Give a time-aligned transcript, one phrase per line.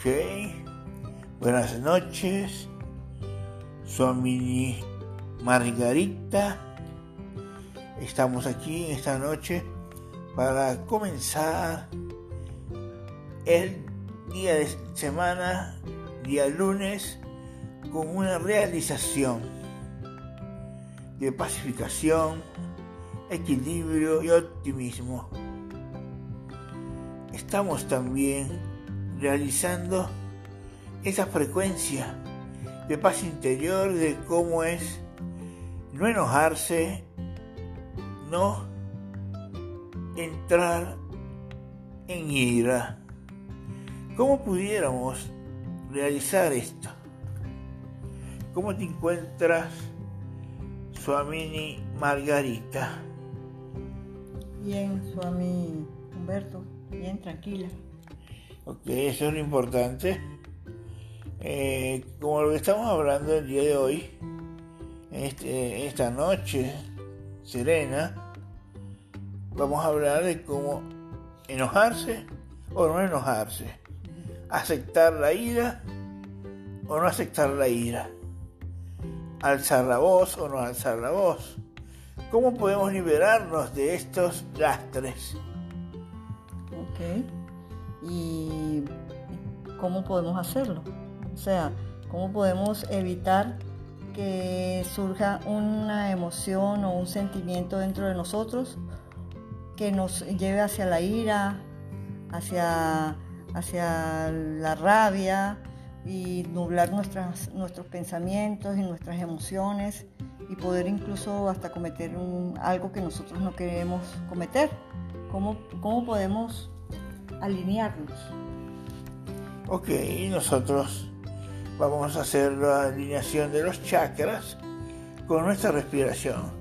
[0.00, 0.06] Ok,
[1.40, 2.68] buenas noches,
[3.84, 4.80] Suamini
[5.42, 6.56] Margarita.
[8.00, 9.62] Estamos aquí esta noche
[10.34, 11.90] para comenzar
[13.44, 13.84] el
[14.32, 15.78] día de semana,
[16.24, 17.18] día lunes,
[17.92, 19.42] con una realización
[21.18, 22.42] de pacificación,
[23.28, 25.28] equilibrio y optimismo.
[27.34, 28.69] Estamos también
[29.20, 30.08] realizando
[31.04, 32.14] esa frecuencia
[32.88, 35.00] de paz interior, de cómo es
[35.92, 37.04] no enojarse,
[38.30, 38.64] no
[40.16, 40.96] entrar
[42.08, 42.98] en ira.
[44.16, 45.30] ¿Cómo pudiéramos
[45.92, 46.88] realizar esto?
[48.54, 49.72] ¿Cómo te encuentras,
[50.92, 52.98] Suamini Margarita?
[54.64, 57.68] Bien, Suami Humberto, bien tranquila.
[58.70, 60.20] Ok, eso es lo importante.
[61.40, 64.10] Eh, como lo que estamos hablando el día de hoy,
[65.10, 66.72] este, esta noche
[67.42, 68.32] serena,
[69.56, 70.84] vamos a hablar de cómo
[71.48, 72.26] enojarse
[72.72, 73.80] o no enojarse,
[74.48, 75.82] aceptar la ira
[76.86, 78.08] o no aceptar la ira,
[79.42, 81.56] alzar la voz o no alzar la voz.
[82.30, 85.36] ¿Cómo podemos liberarnos de estos lastres?
[86.68, 87.49] Ok.
[88.02, 88.84] ¿Y
[89.78, 90.82] cómo podemos hacerlo?
[91.34, 91.72] O sea,
[92.10, 93.58] ¿cómo podemos evitar
[94.14, 98.78] que surja una emoción o un sentimiento dentro de nosotros
[99.76, 101.60] que nos lleve hacia la ira,
[102.32, 103.16] hacia,
[103.54, 105.58] hacia la rabia
[106.04, 110.06] y nublar nuestras, nuestros pensamientos y nuestras emociones
[110.48, 112.16] y poder incluso hasta cometer
[112.60, 114.68] algo que nosotros no queremos cometer.
[115.30, 116.70] ¿Cómo, cómo podemos
[117.40, 118.18] alinearnos?
[119.68, 119.88] Ok,
[120.30, 121.10] nosotros
[121.78, 124.58] vamos a hacer la alineación de los chakras
[125.26, 126.60] con nuestra respiración.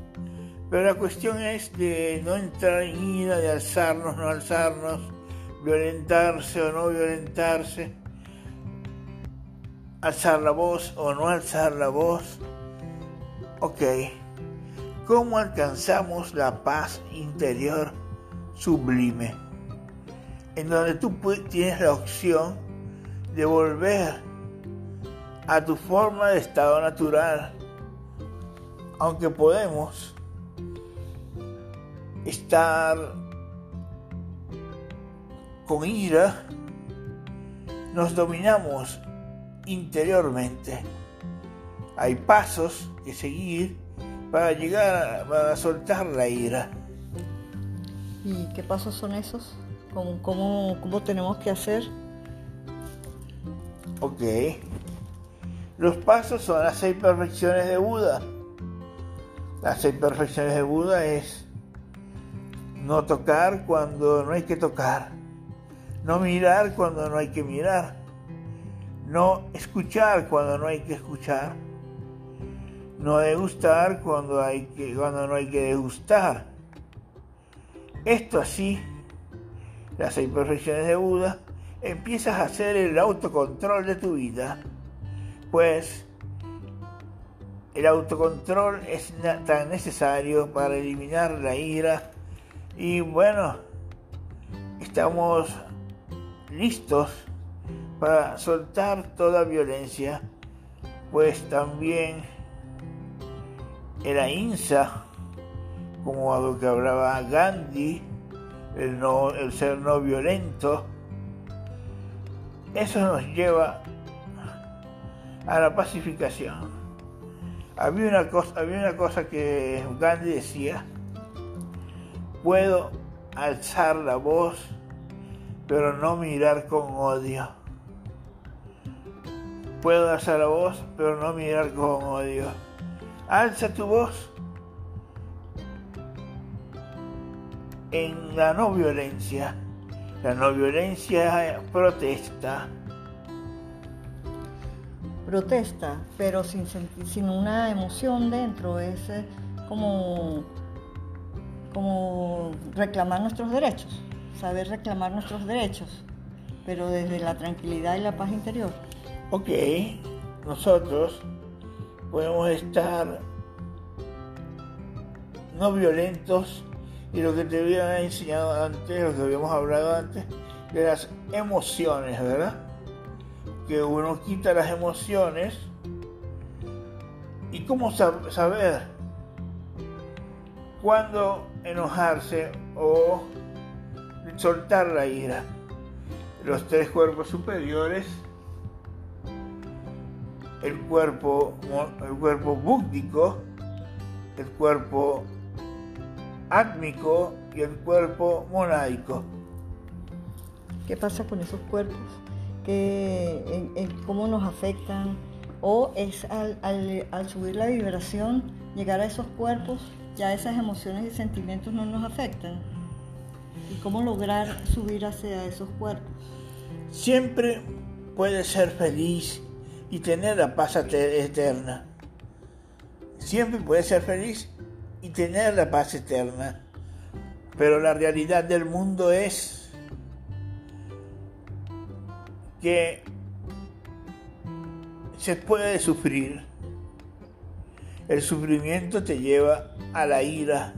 [0.70, 5.02] Pero la cuestión es de no entrar en ira, de alzarnos, no alzarnos,
[5.64, 7.96] violentarse o no violentarse,
[10.02, 12.40] alzar la voz o no alzar la voz.
[13.60, 13.82] Ok,
[15.08, 17.92] ¿cómo alcanzamos la paz interior
[18.54, 19.49] sublime?
[20.56, 21.12] En donde tú
[21.50, 22.58] tienes la opción
[23.36, 24.22] de volver
[25.48, 27.54] a tu forma de estado natural.
[29.00, 30.14] Aunque podemos
[32.26, 32.98] estar
[35.66, 36.46] con ira,
[37.94, 39.00] nos dominamos
[39.66, 40.84] interiormente.
[41.98, 43.78] Hay pasos que seguir
[44.32, 46.70] para llegar a, soltar la ira.
[48.24, 49.56] ¿Y qué pasos son esos?
[49.94, 51.84] ¿Cómo, tenemos que hacer?
[54.02, 54.22] Ok.
[55.78, 58.22] Los pasos son las seis perfecciones de Buda.
[59.62, 61.46] Las seis perfecciones de Buda es
[62.76, 65.10] no tocar cuando no hay que tocar,
[66.04, 67.96] no mirar cuando no hay que mirar,
[69.08, 71.56] no escuchar cuando no hay que escuchar,
[73.00, 76.46] no degustar cuando, hay que, cuando no hay que degustar.
[78.06, 78.80] Esto así,
[80.00, 81.40] las seis perfecciones de Buda,
[81.82, 84.64] empiezas a hacer el autocontrol de tu vida.
[85.52, 86.06] Pues
[87.76, 89.14] el autocontrol es
[89.46, 92.12] tan necesario para eliminar la ira.
[92.78, 93.58] Y bueno,
[94.80, 95.54] estamos
[96.50, 97.12] listos
[98.00, 100.22] para soltar toda violencia,
[101.12, 102.24] pues también
[104.06, 105.04] el ahimsa,
[106.06, 108.02] como a lo que hablaba Gandhi,
[108.78, 110.86] el, no, el ser no violento,
[112.74, 113.82] eso nos lleva
[115.48, 116.70] a la pacificación.
[117.76, 120.86] Había una cosa, había una cosa que Gandhi decía,
[122.44, 122.92] puedo
[123.36, 124.58] alzar la voz,
[125.68, 127.50] pero no mirar con odio.
[129.82, 132.46] Puedo alzar la voz, pero no mirar con odio.
[133.30, 134.30] Alza tu voz
[137.92, 139.56] en la no violencia.
[140.24, 142.68] La no violencia protesta
[145.30, 146.66] protesta, pero sin,
[147.06, 149.26] sin una emoción dentro, es eh,
[149.68, 150.44] como,
[151.72, 154.02] como reclamar nuestros derechos,
[154.40, 156.04] saber reclamar nuestros derechos,
[156.66, 158.72] pero desde la tranquilidad y la paz interior.
[159.30, 159.50] Ok,
[160.48, 161.22] nosotros
[162.10, 163.20] podemos estar
[165.60, 166.64] no violentos
[167.14, 170.26] y lo que te había enseñado antes, lo que habíamos hablado antes,
[170.74, 172.70] de las emociones, ¿verdad?
[173.70, 175.56] que uno quita las emociones
[177.52, 178.88] y cómo saber
[180.82, 183.22] cuándo enojarse o
[184.38, 185.44] soltar la ira.
[186.44, 188.08] Los tres cuerpos superiores,
[190.64, 191.54] el cuerpo,
[192.04, 193.38] el cuerpo búcdico,
[194.36, 195.26] el cuerpo
[196.50, 199.24] átmico y el cuerpo monádico.
[200.88, 201.98] ¿Qué pasa con esos cuerpos?
[202.66, 205.18] ¿Qué, ¿Cómo nos afectan?
[205.62, 206.58] ¿O es al,
[207.12, 208.44] al subir la vibración,
[208.76, 209.82] llegar a esos cuerpos,
[210.16, 212.60] ya esas emociones y sentimientos no nos afectan?
[213.72, 216.12] ¿Y cómo lograr subir hacia esos cuerpos?
[216.92, 217.62] Siempre
[218.16, 219.42] puedes ser feliz
[219.92, 221.86] y tener la paz eterna.
[223.20, 224.50] Siempre puedes ser feliz
[225.02, 226.62] y tener la paz eterna.
[227.58, 229.72] Pero la realidad del mundo es
[232.62, 233.04] que
[235.18, 236.46] se puede sufrir.
[238.08, 240.74] El sufrimiento te lleva a la ira,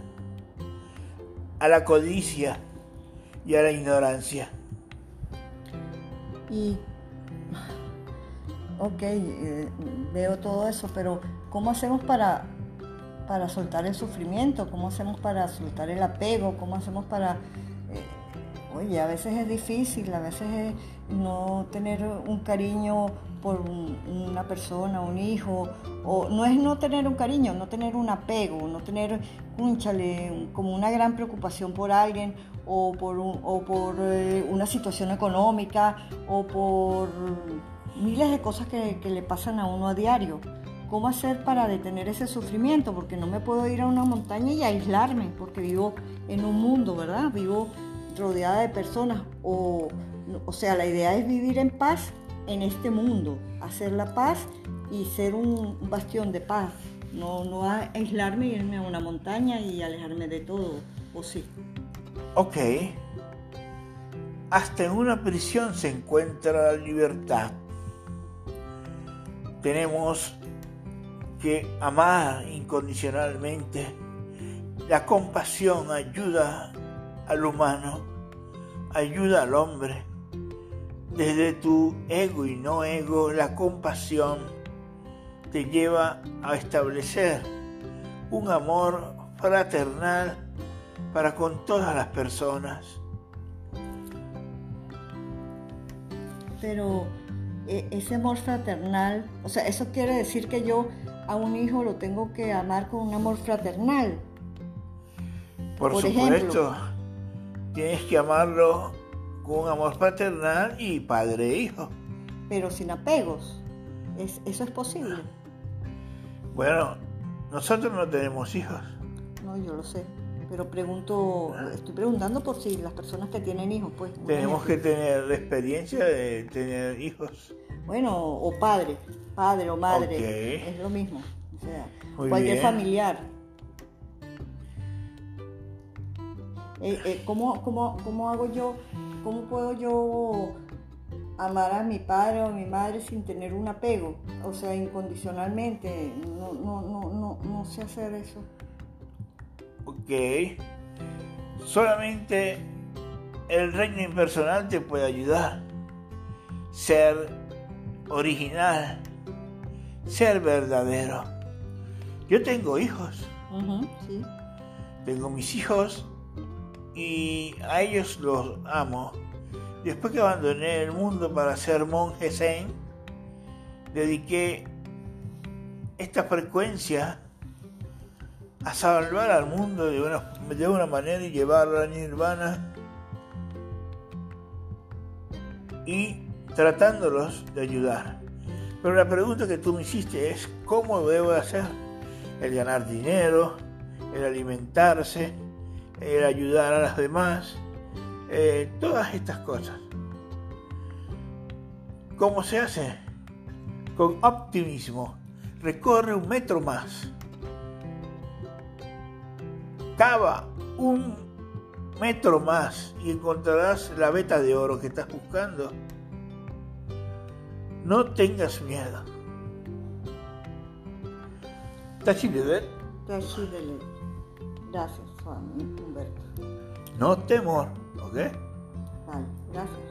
[1.60, 2.60] a la codicia
[3.46, 4.50] y a la ignorancia.
[6.50, 6.78] Y,
[8.80, 9.70] ok, eh,
[10.14, 12.46] veo todo eso, pero ¿cómo hacemos para
[13.32, 17.38] para soltar el sufrimiento, cómo hacemos para soltar el apego, cómo hacemos para...
[17.90, 20.74] Eh, oye, a veces es difícil, a veces es
[21.16, 23.06] no tener un cariño
[23.42, 25.70] por una persona, un hijo,
[26.04, 29.22] o no es no tener un cariño, no tener un apego, no tener,
[29.56, 32.36] cúnchale, como una gran preocupación por alguien,
[32.66, 35.96] o por, o por eh, una situación económica,
[36.28, 37.08] o por
[37.96, 40.42] miles de cosas que le pasan a uno a diario.
[40.92, 42.94] ¿Cómo hacer para detener ese sufrimiento?
[42.94, 45.96] Porque no me puedo ir a una montaña y aislarme, porque vivo
[46.28, 47.32] en un mundo, ¿verdad?
[47.32, 47.70] Vivo
[48.18, 49.22] rodeada de personas.
[49.42, 49.88] O,
[50.46, 52.12] o sea, la idea es vivir en paz
[52.46, 54.40] en este mundo, hacer la paz
[54.92, 56.74] y ser un bastión de paz.
[57.14, 57.64] No, no
[57.94, 60.74] aislarme y irme a una montaña y alejarme de todo,
[61.14, 61.46] ¿o sí?
[62.36, 62.58] Ok.
[64.50, 67.54] Hasta en una prisión se encuentra la libertad.
[69.62, 70.36] Tenemos
[71.42, 73.96] que amar incondicionalmente.
[74.88, 76.72] La compasión ayuda
[77.28, 78.06] al humano,
[78.94, 80.06] ayuda al hombre.
[81.16, 84.40] Desde tu ego y no ego, la compasión
[85.52, 87.42] te lleva a establecer
[88.30, 90.38] un amor fraternal
[91.14, 92.86] para con todas las personas.
[96.62, 97.08] Pero
[97.68, 100.88] e, ese amor fraternal, o sea, eso quiere decir que yo
[101.32, 104.20] a un hijo lo tengo que amar con un amor fraternal.
[105.78, 106.76] Por, supuesto,
[107.74, 108.92] tienes que amarlo
[109.44, 111.84] con un amor fraternal y padre-hijo.
[111.84, 113.62] E Pero sin apegos.
[114.18, 115.16] ¿Eso es posible?
[116.54, 116.98] Bueno,
[117.50, 118.82] nosotros no tenemos hijos.
[119.46, 120.04] No, yo lo sé.
[120.50, 124.12] Pero pregunto, estoy preguntando por si las personas que tienen hijos, pues.
[124.28, 127.56] Tenemos que tener la experiencia de tener hijos.
[127.86, 128.98] Bueno, o padre,
[129.36, 131.22] padre o madre, es lo mismo.
[131.56, 131.86] O sea,
[132.16, 133.20] cualquier familiar.
[136.82, 138.76] Eh, eh, ¿cómo, cómo, hago yo,
[139.24, 140.56] cómo puedo yo
[141.38, 144.16] amar a mi padre o a mi madre sin tener un apego?
[144.44, 146.12] O sea, incondicionalmente.
[146.26, 148.40] No, no, no, no, no sé hacer eso.
[149.86, 150.58] Ok.
[151.66, 152.58] Solamente
[153.48, 155.62] el reino impersonal te puede ayudar.
[156.72, 157.30] Ser
[158.10, 159.02] original,
[160.08, 161.24] ser verdadero.
[162.30, 163.28] Yo tengo hijos.
[165.06, 166.06] Tengo mis hijos
[166.96, 169.12] y a ellos los amo.
[169.84, 172.68] Después que abandoné el mundo para ser monje zen,
[173.94, 174.68] dediqué
[175.98, 177.20] esta frecuencia
[178.64, 182.74] a salvar al mundo de una, de una manera y llevarlo a la nirvana.
[185.86, 188.21] Y tratándolos de ayudar.
[188.82, 191.66] Pero la pregunta que tú me hiciste es, ¿cómo debo hacer?
[192.42, 193.58] El ganar dinero,
[194.16, 195.34] el alimentarse,
[196.00, 197.56] el ayudar a los demás,
[198.30, 199.80] eh, todas estas cosas.
[202.18, 202.98] ¿Cómo se hace?
[203.96, 205.16] Con optimismo.
[205.62, 207.12] Recorre un metro más.
[209.98, 210.48] Cava
[210.78, 211.16] un
[212.00, 215.72] metro más y encontrarás la veta de oro que estás buscando.
[217.84, 219.04] No tengas miedo.
[222.04, 222.64] Tachidele.
[224.72, 226.22] Gracias, Juan Humberto.
[227.00, 227.68] No temor,
[228.02, 228.16] ¿ok?
[229.08, 229.91] Vale, gracias.